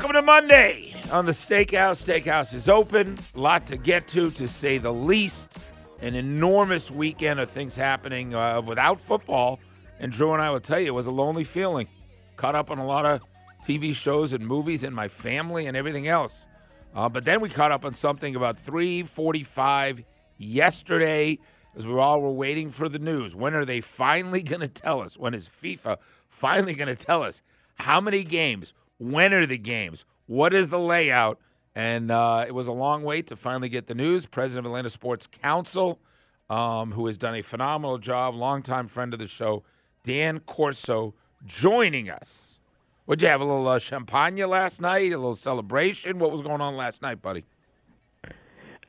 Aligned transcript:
Welcome 0.00 0.14
to 0.14 0.22
Monday 0.22 0.94
on 1.12 1.26
the 1.26 1.32
Steakhouse. 1.32 2.02
Steakhouse 2.02 2.54
is 2.54 2.70
open. 2.70 3.18
A 3.34 3.38
lot 3.38 3.66
to 3.66 3.76
get 3.76 4.08
to, 4.08 4.30
to 4.30 4.48
say 4.48 4.78
the 4.78 4.90
least. 4.90 5.58
An 6.00 6.14
enormous 6.14 6.90
weekend 6.90 7.38
of 7.38 7.50
things 7.50 7.76
happening 7.76 8.34
uh, 8.34 8.62
without 8.62 8.98
football. 8.98 9.60
And 9.98 10.10
Drew 10.10 10.32
and 10.32 10.40
I 10.40 10.50
will 10.52 10.60
tell 10.60 10.80
you, 10.80 10.86
it 10.86 10.94
was 10.94 11.06
a 11.06 11.10
lonely 11.10 11.44
feeling. 11.44 11.86
Caught 12.38 12.54
up 12.54 12.70
on 12.70 12.78
a 12.78 12.86
lot 12.86 13.04
of 13.04 13.20
TV 13.62 13.94
shows 13.94 14.32
and 14.32 14.46
movies 14.46 14.84
and 14.84 14.96
my 14.96 15.06
family 15.06 15.66
and 15.66 15.76
everything 15.76 16.08
else. 16.08 16.46
Uh, 16.94 17.10
but 17.10 17.26
then 17.26 17.42
we 17.42 17.50
caught 17.50 17.70
up 17.70 17.84
on 17.84 17.92
something 17.92 18.34
about 18.34 18.56
3:45 18.56 20.02
yesterday, 20.38 21.38
as 21.76 21.86
we 21.86 21.92
all 21.92 22.22
were 22.22 22.32
waiting 22.32 22.70
for 22.70 22.88
the 22.88 22.98
news. 22.98 23.34
When 23.36 23.52
are 23.52 23.66
they 23.66 23.82
finally 23.82 24.42
going 24.50 24.62
to 24.62 24.68
tell 24.68 25.02
us? 25.02 25.18
When 25.18 25.34
is 25.34 25.46
FIFA 25.46 25.98
finally 26.30 26.72
going 26.72 26.88
to 26.88 26.96
tell 26.96 27.22
us 27.22 27.42
how 27.74 28.00
many 28.00 28.24
games? 28.24 28.72
When 29.00 29.32
are 29.32 29.46
the 29.46 29.56
games? 29.56 30.04
What 30.26 30.52
is 30.52 30.68
the 30.68 30.78
layout? 30.78 31.40
And 31.74 32.10
uh, 32.10 32.44
it 32.46 32.52
was 32.52 32.66
a 32.66 32.72
long 32.72 33.02
wait 33.02 33.28
to 33.28 33.36
finally 33.36 33.70
get 33.70 33.86
the 33.86 33.94
news. 33.94 34.26
President 34.26 34.66
of 34.66 34.70
Atlanta 34.70 34.90
Sports 34.90 35.26
Council, 35.26 35.98
um, 36.50 36.92
who 36.92 37.06
has 37.06 37.16
done 37.16 37.34
a 37.34 37.42
phenomenal 37.42 37.96
job, 37.96 38.34
longtime 38.34 38.88
friend 38.88 39.14
of 39.14 39.18
the 39.18 39.26
show, 39.26 39.62
Dan 40.04 40.40
Corso, 40.40 41.14
joining 41.46 42.10
us. 42.10 42.60
What'd 43.06 43.22
you 43.22 43.28
have? 43.28 43.40
A 43.40 43.44
little 43.44 43.66
uh, 43.66 43.78
champagne 43.78 44.36
last 44.46 44.82
night? 44.82 45.12
A 45.12 45.16
little 45.16 45.34
celebration? 45.34 46.18
What 46.18 46.30
was 46.30 46.42
going 46.42 46.60
on 46.60 46.76
last 46.76 47.00
night, 47.00 47.22
buddy? 47.22 47.44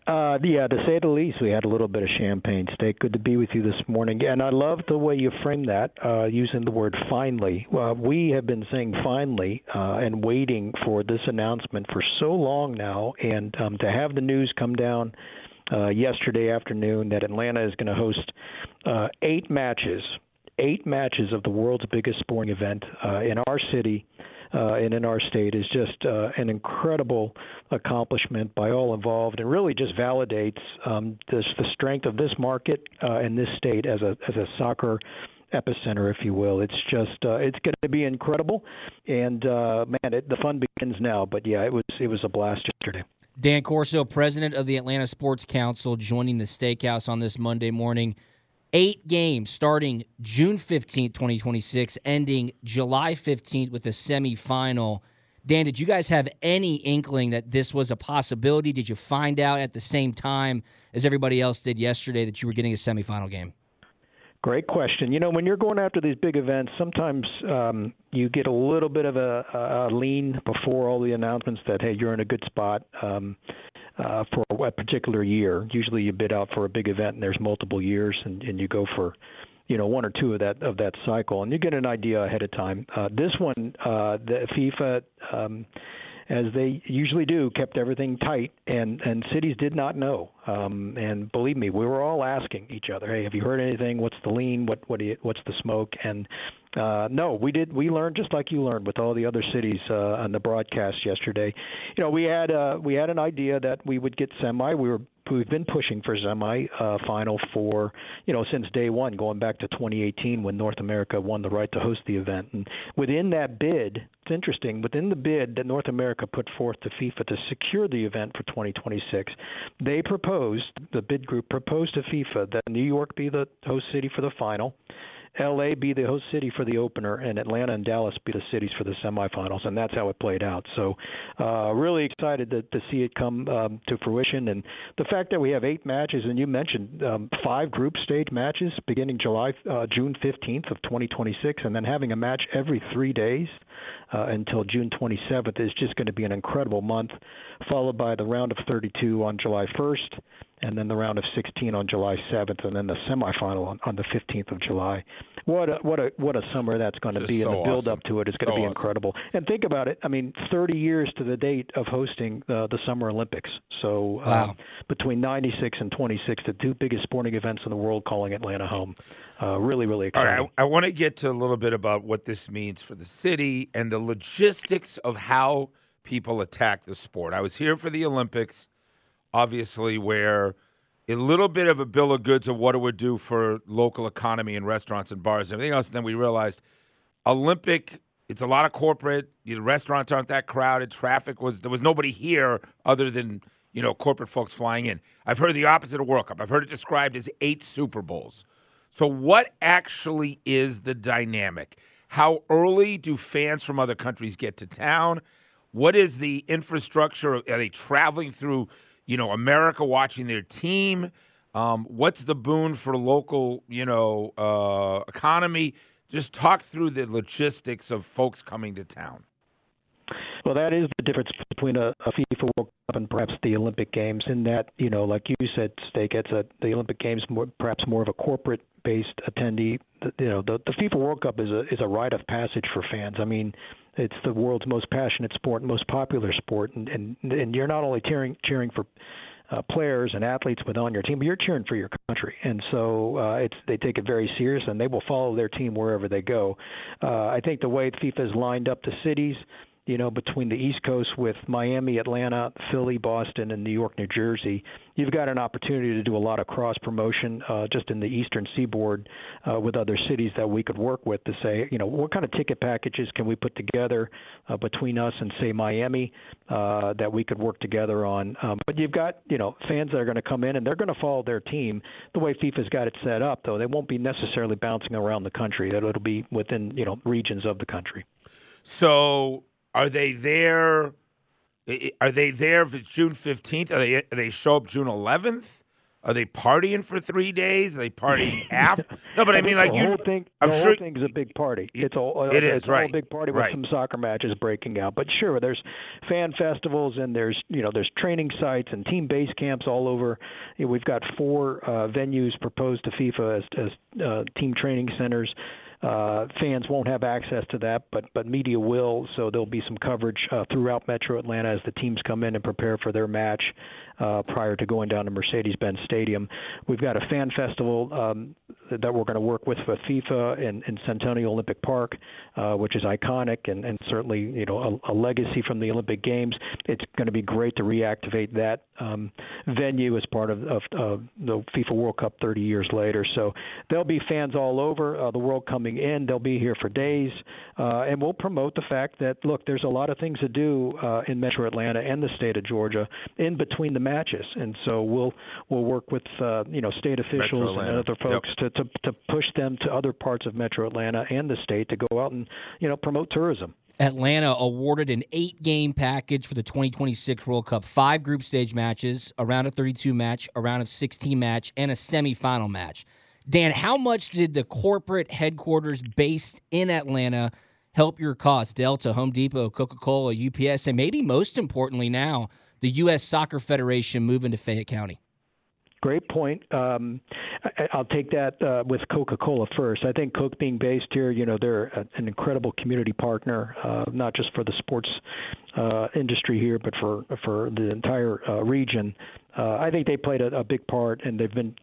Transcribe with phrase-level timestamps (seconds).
[0.08, 2.98] Uh, yeah, to say the least, we had a little bit of champagne steak.
[3.00, 5.92] Good to be with you this morning, and I love the way you framed that,
[6.04, 11.04] uh, using the word "finally." Uh, we have been saying "finally" uh, and waiting for
[11.04, 15.14] this announcement for so long now, and um, to have the news come down
[15.72, 18.32] uh, yesterday afternoon that Atlanta is going to host
[18.86, 20.02] uh, eight matches,
[20.62, 24.06] eight matches of the world's biggest sporting event uh, in our city
[24.54, 27.34] uh, and in our state is just uh, an incredible
[27.72, 32.84] accomplishment by all involved, and really just validates um, this, the strength of this market
[33.02, 35.00] uh, and this state as a as a soccer
[35.54, 36.62] epicenter, if you will.
[36.62, 38.64] It's just uh, it's going to be incredible,
[39.08, 41.26] and uh, man, it, the fun begins now.
[41.26, 43.06] But yeah, it was it was a blast yesterday.
[43.40, 48.16] Dan Corso, president of the Atlanta Sports Council, joining the Steakhouse on this Monday morning
[48.74, 55.00] eight games starting June 15th, 2026, ending July 15th with a semifinal.
[55.46, 58.72] Dan, did you guys have any inkling that this was a possibility?
[58.72, 62.48] Did you find out at the same time as everybody else did yesterday that you
[62.48, 63.54] were getting a semifinal game?
[64.44, 65.12] Great question.
[65.12, 68.90] You know, when you're going after these big events, sometimes um, you get a little
[68.90, 72.44] bit of a, a lean before all the announcements that hey, you're in a good
[72.48, 72.84] spot.
[73.04, 73.38] Um,
[74.04, 75.68] uh, for a particular year.
[75.72, 78.68] Usually, you bid out for a big event, and there's multiple years, and, and you
[78.68, 79.14] go for
[79.68, 82.22] you know one or two of that of that cycle, and you get an idea
[82.24, 82.86] ahead of time.
[82.96, 85.02] Uh, this one, uh, the FIFA.
[85.34, 85.66] Um,
[86.30, 90.32] as they usually do, kept everything tight, and and cities did not know.
[90.48, 93.98] Um, and believe me, we were all asking each other, "Hey, have you heard anything?
[93.98, 94.66] What's the lean?
[94.66, 96.28] What what you, what's the smoke?" And
[96.76, 97.74] uh, no, we did.
[97.74, 101.06] We learned just like you learned with all the other cities uh, on the broadcast
[101.06, 101.54] yesterday.
[101.98, 104.74] You know, we had uh, we had an idea that we would get semi.
[104.74, 107.92] We were we've been pushing for semi uh, final for
[108.26, 111.72] you know since day one, going back to 2018 when North America won the right
[111.74, 112.48] to host the event.
[112.54, 114.82] And within that bid, it's interesting.
[114.82, 118.44] Within the bid that North America put forth to FIFA to secure the event for
[118.44, 119.34] 2026,
[119.84, 124.10] they proposed the bid group proposed to FIFA that New York be the host city
[124.16, 124.76] for the final.
[125.42, 128.70] LA be the host city for the opener, and Atlanta and Dallas be the cities
[128.78, 130.66] for the semifinals, and that's how it played out.
[130.76, 130.96] So,
[131.40, 134.64] uh, really excited to, to see it come um, to fruition, and
[134.98, 138.72] the fact that we have eight matches, and you mentioned um, five group stage matches
[138.88, 143.48] beginning July, uh, June 15th of 2026, and then having a match every three days
[144.14, 147.12] uh, until June 27th is just going to be an incredible month,
[147.70, 150.20] followed by the round of 32 on July 1st
[150.62, 153.96] and then the round of 16 on July 7th, and then the semifinal on, on
[153.96, 155.04] the 15th of July.
[155.46, 157.80] What a what a what a summer that's going to be, so and the build
[157.80, 157.94] awesome.
[157.94, 158.68] up to it is going So to be awesome.
[158.70, 159.16] incredible.
[159.34, 159.98] And think about it.
[160.04, 163.50] I mean, 30 years to the date of hosting uh, the Summer Olympics.
[163.82, 164.50] So Wow.
[164.52, 164.58] um,
[164.88, 168.96] between 96 and 26, the two biggest sporting events in the world, calling Atlanta home.
[169.42, 170.42] Uh, really, really exciting.
[170.44, 172.94] right, I, I want to get to a little bit about what this means for
[172.94, 175.72] the city and the logistics of how
[176.04, 177.34] people attack the sport.
[177.34, 178.68] I was here for the Olympics,
[179.34, 180.56] obviously, where
[181.08, 184.08] a little bit of a bill of goods of what it would do for local
[184.08, 185.88] economy and restaurants and bars and everything else.
[185.88, 186.62] And then we realized
[187.26, 189.30] Olympic, it's a lot of corporate.
[189.44, 190.92] You know, restaurants aren't that crowded.
[190.92, 193.42] Traffic was there was nobody here other than
[193.74, 195.02] you know corporate folks flying in.
[195.26, 196.40] I've heard the opposite of World Cup.
[196.40, 198.46] I've heard it described as eight Super Bowls.
[198.90, 201.78] So, what actually is the dynamic?
[202.10, 205.22] How early do fans from other countries get to town?
[205.72, 207.36] What is the infrastructure?
[207.36, 208.68] Are they traveling through,
[209.12, 211.12] you know, America watching their team?
[211.54, 215.74] Um, what's the boon for local, you know, uh, economy?
[216.08, 219.26] Just talk through the logistics of folks coming to town.
[220.46, 223.92] Well, that is the difference between a, a FIFA World Cup and perhaps the Olympic
[223.92, 224.24] Games.
[224.28, 227.84] In that, you know, like you said, Steak, it's a the Olympic Games more perhaps
[227.88, 229.78] more of a corporate-based attendee.
[230.02, 232.66] The, you know, the, the FIFA World Cup is a is a rite of passage
[232.74, 233.18] for fans.
[233.20, 233.54] I mean,
[233.98, 238.02] it's the world's most passionate sport, most popular sport, and and, and you're not only
[238.02, 238.86] cheering cheering for
[239.52, 242.62] uh, players and athletes with on your team, but you're cheering for your country, and
[242.72, 246.08] so uh, it's they take it very serious, and they will follow their team wherever
[246.08, 246.58] they go.
[247.04, 249.36] Uh, I think the way FIFA has lined up the cities
[249.88, 254.08] you know, between the East Coast with Miami, Atlanta, Philly, Boston, and New York, New
[254.08, 254.64] Jersey,
[254.96, 258.06] you've got an opportunity to do a lot of cross promotion uh, just in the
[258.06, 259.10] Eastern Seaboard
[259.50, 262.24] uh, with other cities that we could work with to say, you know, what kind
[262.24, 264.12] of ticket packages can we put together
[264.50, 266.14] uh, between us and say Miami
[266.50, 268.36] uh, that we could work together on.
[268.44, 270.76] Um, but you've got, you know, fans that are going to come in and they're
[270.76, 271.82] going to follow their team
[272.14, 273.42] the way FIFA's got it set up.
[273.44, 275.72] Though they won't be necessarily bouncing around the country.
[275.72, 278.06] That it'll be within, you know, regions of the country.
[278.64, 280.94] So are they there?
[282.02, 283.72] Are they there for June fifteenth?
[283.72, 283.96] Are they?
[283.96, 285.62] Are they show up June eleventh?
[286.04, 287.76] Are they partying for three days?
[287.76, 288.86] Are they partying after?
[289.16, 289.88] No, but I, mean, like the you.
[289.88, 291.70] whole thing, I'm the sure whole thing's a big party.
[291.74, 292.30] It's all.
[292.32, 293.52] It is, it's right, a big party with right.
[293.52, 294.96] some soccer matches breaking out.
[294.96, 295.62] But sure, there's
[296.10, 300.18] fan festivals and there's you know there's training sites and team base camps all over.
[300.58, 304.90] You know, we've got four uh, venues proposed to FIFA as, as uh, team training
[304.98, 305.32] centers.
[305.84, 309.08] Uh, fans won't have access to that, but but media will.
[309.16, 312.44] So there'll be some coverage uh, throughout Metro Atlanta as the teams come in and
[312.44, 313.42] prepare for their match
[314.02, 316.28] uh, prior to going down to Mercedes-Benz Stadium.
[316.68, 318.36] We've got a fan festival um,
[318.70, 321.98] that we're going to work with for FIFA in, in Centennial Olympic Park,
[322.36, 326.04] uh, which is iconic and, and certainly you know a, a legacy from the Olympic
[326.04, 326.36] Games.
[326.66, 329.12] It's going to be great to reactivate that um,
[329.48, 333.06] venue as part of, of uh, the FIFA World Cup 30 years later.
[333.16, 333.34] So
[333.70, 336.06] there'll be fans all over uh, the world coming in.
[336.06, 337.12] They'll be here for days,
[337.58, 340.74] uh, and we'll promote the fact that look, there's a lot of things to do
[340.82, 342.88] uh, in Metro Atlanta and the state of Georgia
[343.18, 345.14] in between the matches, and so we'll
[345.50, 348.54] we'll work with uh, you know state officials and other folks Yep.
[348.54, 351.76] to, to to push them to other parts of Metro Atlanta and the state to
[351.76, 352.28] go out and
[352.60, 353.54] you know promote tourism.
[353.80, 357.66] Atlanta awarded an eight game package for the 2026 World Cup.
[357.66, 361.72] Five group stage matches, a round of 32 match, a round of 16 match, and
[361.72, 362.86] a semifinal match.
[363.28, 367.32] Dan, how much did the corporate headquarters based in Atlanta
[367.74, 368.54] help your cause?
[368.54, 372.30] Delta, Home Depot, Coca Cola, UPS, and maybe most importantly now,
[372.62, 373.04] the U.S.
[373.04, 375.00] Soccer Federation moving to Fayette County.
[375.82, 376.44] Great point.
[376.54, 377.02] Um,
[377.44, 379.84] I, I'll take that uh, with Coca-Cola first.
[379.84, 381.66] I think Coke being based here, you know, they're
[381.96, 384.90] an incredible community partner, uh, not just for the sports
[385.58, 388.96] uh, industry here, but for for the entire uh, region.
[389.36, 391.56] Uh, I think they played a, a big part, and they've been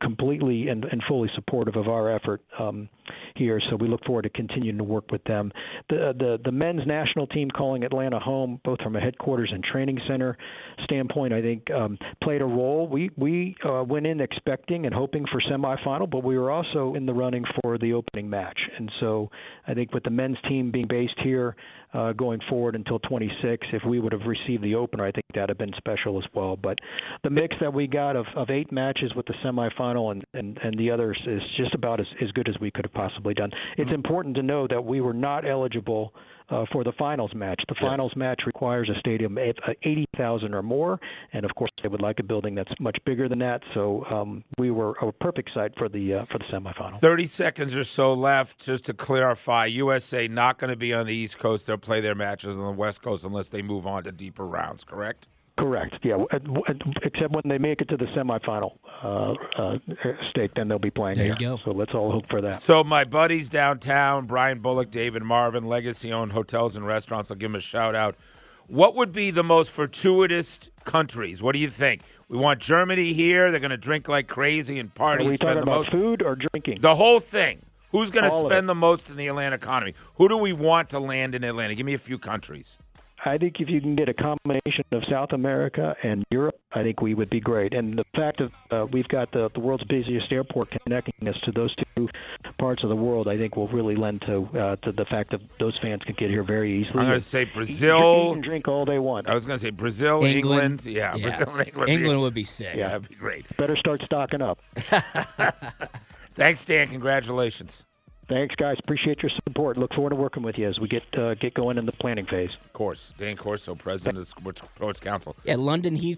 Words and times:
completely 0.00 0.68
and, 0.68 0.84
and 0.84 1.02
fully 1.08 1.30
supportive 1.34 1.76
of 1.76 1.88
our 1.88 2.14
effort 2.14 2.42
um, 2.58 2.88
here. 3.36 3.60
So 3.70 3.76
we 3.76 3.88
look 3.88 4.04
forward 4.04 4.22
to 4.22 4.30
continuing 4.30 4.78
to 4.78 4.84
work 4.84 5.10
with 5.10 5.24
them. 5.24 5.52
The, 5.88 6.14
the 6.18 6.38
the 6.44 6.52
men's 6.52 6.86
national 6.86 7.26
team 7.28 7.50
calling 7.50 7.84
Atlanta 7.84 8.18
home, 8.18 8.60
both 8.64 8.80
from 8.82 8.96
a 8.96 9.00
headquarters 9.00 9.50
and 9.52 9.62
training 9.62 10.00
center 10.08 10.36
standpoint, 10.84 11.32
I 11.32 11.42
think 11.42 11.70
um, 11.70 11.98
played 12.22 12.42
a 12.42 12.46
role. 12.46 12.88
We 12.88 13.10
we 13.16 13.56
uh, 13.64 13.84
went 13.84 14.06
in 14.06 14.20
expecting 14.20 14.86
and 14.86 14.94
hoping 14.94 15.26
for 15.30 15.40
semifinal, 15.40 16.10
but 16.10 16.24
we 16.24 16.38
were 16.38 16.50
also 16.50 16.94
in 16.94 17.06
the 17.06 17.14
running 17.14 17.44
for 17.62 17.78
the 17.78 17.92
opening 17.92 18.28
match. 18.28 18.58
And 18.78 18.90
so 19.00 19.30
I 19.66 19.74
think 19.74 19.92
with 19.92 20.04
the 20.04 20.10
men's 20.10 20.38
team 20.48 20.70
being 20.70 20.88
based 20.88 21.18
here 21.22 21.56
uh, 21.94 22.12
going 22.12 22.40
forward 22.48 22.74
until 22.74 22.98
26, 23.00 23.66
if 23.72 23.82
we 23.84 24.00
would 24.00 24.12
have 24.12 24.26
received 24.26 24.62
the 24.62 24.74
opener, 24.74 25.04
I 25.04 25.12
think 25.12 25.26
that'd 25.34 25.50
have 25.50 25.58
been 25.58 25.74
special 25.76 26.18
as 26.18 26.24
well. 26.34 26.56
But 26.56 26.78
the 27.22 27.30
mix 27.30 27.54
that 27.60 27.72
we 27.72 27.86
got 27.86 28.16
of, 28.16 28.26
of 28.34 28.50
eight 28.50 28.72
matches 28.72 29.12
with 29.14 29.26
the 29.26 29.34
semifinal 29.44 30.12
and, 30.12 30.24
and, 30.34 30.58
and 30.62 30.78
the 30.78 30.90
others 30.90 31.20
is 31.26 31.42
just 31.56 31.74
about 31.74 32.00
as, 32.00 32.06
as 32.22 32.30
good 32.32 32.48
as 32.48 32.58
we 32.60 32.70
could 32.70 32.84
have 32.84 32.94
possibly 32.94 33.34
done. 33.34 33.50
It's 33.76 33.92
important 33.92 34.36
to 34.36 34.42
know 34.42 34.66
that 34.68 34.84
we 34.84 35.00
were 35.00 35.14
not 35.14 35.48
eligible 35.48 36.14
uh, 36.52 36.66
for 36.72 36.84
the 36.84 36.92
finals 36.92 37.32
match. 37.34 37.60
The 37.68 37.74
Yes. 37.80 37.90
finals 37.90 38.14
match 38.16 38.42
requires 38.46 38.88
a 38.88 38.98
stadium 38.98 39.38
of 39.38 39.56
uh, 39.66 39.72
80,000 39.82 40.54
or 40.54 40.62
more, 40.62 41.00
and 41.32 41.44
of 41.44 41.54
course 41.54 41.70
they 41.82 41.88
would 41.88 42.02
like 42.02 42.18
a 42.20 42.22
building 42.22 42.54
that's 42.54 42.72
much 42.78 42.98
bigger 43.04 43.28
than 43.28 43.38
that. 43.40 43.62
So 43.74 44.04
um, 44.10 44.44
we 44.58 44.70
were 44.70 44.92
a 45.02 45.10
perfect 45.12 45.50
site 45.54 45.72
for 45.78 45.88
the 45.88 46.14
uh, 46.14 46.24
for 46.26 46.38
the 46.38 46.44
semifinal. 46.52 46.98
30 47.00 47.26
seconds 47.26 47.74
or 47.74 47.84
so 47.84 48.12
left 48.14 48.58
just 48.60 48.84
to 48.86 48.94
clarify 48.94 49.66
USA 49.66 50.28
not 50.28 50.58
going 50.58 50.70
to 50.70 50.76
be 50.76 50.92
on 50.92 51.06
the 51.06 51.14
East 51.14 51.38
Coast. 51.38 51.66
They'll 51.66 51.78
play 51.78 52.00
their 52.00 52.14
matches 52.14 52.56
on 52.56 52.64
the 52.64 52.72
West 52.72 53.02
Coast 53.02 53.24
unless 53.24 53.48
they 53.48 53.62
move 53.62 53.86
on 53.86 54.04
to 54.04 54.12
deeper 54.12 54.46
rounds, 54.46 54.84
correct? 54.84 55.28
Correct. 55.58 55.94
Yeah, 56.02 56.12
w- 56.12 56.28
w- 56.30 56.64
except 57.02 57.32
when 57.32 57.42
they 57.46 57.58
make 57.58 57.80
it 57.80 57.88
to 57.90 57.96
the 57.96 58.06
semifinal 58.06 58.78
uh, 59.04 59.34
uh, 59.60 59.78
Steak, 60.30 60.52
then 60.56 60.68
they'll 60.68 60.78
be 60.78 60.90
playing 60.90 61.16
There 61.16 61.26
you 61.26 61.36
go. 61.36 61.58
So 61.64 61.72
let's 61.72 61.92
all 61.94 62.10
hope 62.10 62.28
for 62.30 62.40
that. 62.40 62.62
So 62.62 62.82
my 62.82 63.04
buddies 63.04 63.48
downtown, 63.48 64.26
Brian 64.26 64.60
Bullock, 64.60 64.90
David 64.90 65.22
Marvin, 65.22 65.64
legacy 65.64 66.12
owned 66.12 66.32
hotels 66.32 66.74
and 66.74 66.86
restaurants, 66.86 67.30
I'll 67.30 67.36
give 67.36 67.50
them 67.50 67.56
a 67.56 67.60
shout 67.60 67.94
out. 67.94 68.16
What 68.66 68.96
would 68.96 69.12
be 69.12 69.30
the 69.30 69.42
most 69.44 69.70
fortuitous 69.70 70.58
countries? 70.84 71.42
What 71.42 71.52
do 71.52 71.58
you 71.58 71.68
think? 71.68 72.02
We 72.28 72.38
want 72.38 72.60
Germany 72.60 73.12
here. 73.12 73.50
They're 73.50 73.60
going 73.60 73.70
to 73.72 73.76
drink 73.76 74.08
like 74.08 74.28
crazy 74.28 74.78
and 74.78 74.92
party. 74.94 75.24
Are 75.26 75.28
we 75.28 75.34
spend 75.34 75.48
talking 75.48 75.60
the 75.60 75.70
about 75.70 75.80
most. 75.82 75.92
food 75.92 76.22
or 76.22 76.36
drinking? 76.36 76.78
The 76.80 76.94
whole 76.94 77.20
thing. 77.20 77.60
Who's 77.90 78.10
going 78.10 78.24
to 78.24 78.30
spend 78.30 78.70
the 78.70 78.74
most 78.74 79.10
in 79.10 79.16
the 79.16 79.26
Atlanta 79.28 79.56
economy? 79.56 79.94
Who 80.14 80.26
do 80.26 80.38
we 80.38 80.54
want 80.54 80.88
to 80.90 80.98
land 80.98 81.34
in 81.34 81.44
Atlanta? 81.44 81.74
Give 81.74 81.84
me 81.84 81.92
a 81.92 81.98
few 81.98 82.18
countries. 82.18 82.78
I 83.24 83.38
think 83.38 83.60
if 83.60 83.68
you 83.68 83.80
can 83.80 83.94
get 83.94 84.08
a 84.08 84.14
combination 84.14 84.84
of 84.90 85.04
South 85.08 85.32
America 85.32 85.94
and 86.02 86.24
Europe, 86.30 86.58
I 86.72 86.82
think 86.82 87.00
we 87.00 87.14
would 87.14 87.30
be 87.30 87.38
great. 87.38 87.72
And 87.72 87.96
the 87.96 88.04
fact 88.16 88.40
that 88.40 88.50
uh, 88.76 88.86
we've 88.86 89.06
got 89.06 89.30
the, 89.30 89.48
the 89.54 89.60
world's 89.60 89.84
busiest 89.84 90.32
airport 90.32 90.70
connecting 90.84 91.28
us 91.28 91.38
to 91.44 91.52
those 91.52 91.72
two 91.94 92.08
parts 92.58 92.82
of 92.82 92.88
the 92.88 92.96
world, 92.96 93.28
I 93.28 93.36
think 93.38 93.54
will 93.54 93.68
really 93.68 93.94
lend 93.94 94.22
to 94.22 94.48
uh, 94.58 94.76
to 94.82 94.90
the 94.90 95.04
fact 95.04 95.30
that 95.30 95.40
those 95.60 95.78
fans 95.78 96.02
can 96.02 96.14
get 96.16 96.30
here 96.30 96.42
very 96.42 96.72
easily. 96.72 96.90
I'm 96.98 97.04
going 97.04 97.08
to 97.10 97.14
and 97.14 97.22
say 97.22 97.42
eat- 97.42 97.54
Brazil. 97.54 97.98
eat 98.30 98.32
and 98.32 98.42
drink 98.42 98.66
all 98.66 98.84
they 98.84 98.98
want. 98.98 99.28
I 99.28 99.34
was 99.34 99.46
going 99.46 99.56
to 99.58 99.62
say 99.62 99.70
Brazil, 99.70 100.24
England. 100.24 100.84
England. 100.84 100.86
Yeah, 100.86 101.14
Yeah. 101.14 101.36
Brazil 101.44 101.54
and 101.58 101.68
England. 101.68 101.90
England 101.90 102.20
would 102.22 102.34
be 102.34 102.44
sick. 102.44 102.74
Yeah, 102.74 102.88
that'd 102.88 103.08
be 103.08 103.14
great. 103.14 103.46
Better 103.56 103.76
start 103.76 104.02
stocking 104.04 104.42
up. 104.42 104.58
Thanks, 106.34 106.64
Dan. 106.64 106.88
Congratulations. 106.88 107.84
Thanks, 108.32 108.54
guys. 108.54 108.78
Appreciate 108.78 109.22
your 109.22 109.30
support. 109.44 109.76
Look 109.76 109.92
forward 109.92 110.08
to 110.08 110.16
working 110.16 110.42
with 110.42 110.56
you 110.56 110.66
as 110.66 110.80
we 110.80 110.88
get 110.88 111.04
uh, 111.18 111.34
get 111.34 111.52
going 111.52 111.76
in 111.76 111.84
the 111.84 111.92
planning 111.92 112.24
phase. 112.24 112.48
Of 112.64 112.72
course, 112.72 113.12
Dan 113.18 113.36
Corso, 113.36 113.74
president 113.74 114.16
of 114.16 114.22
the 114.22 114.26
Sports 114.26 114.62
Sports 114.74 115.00
Council. 115.00 115.36
Yeah, 115.44 115.56
London 115.56 115.96
Heath 115.96 116.10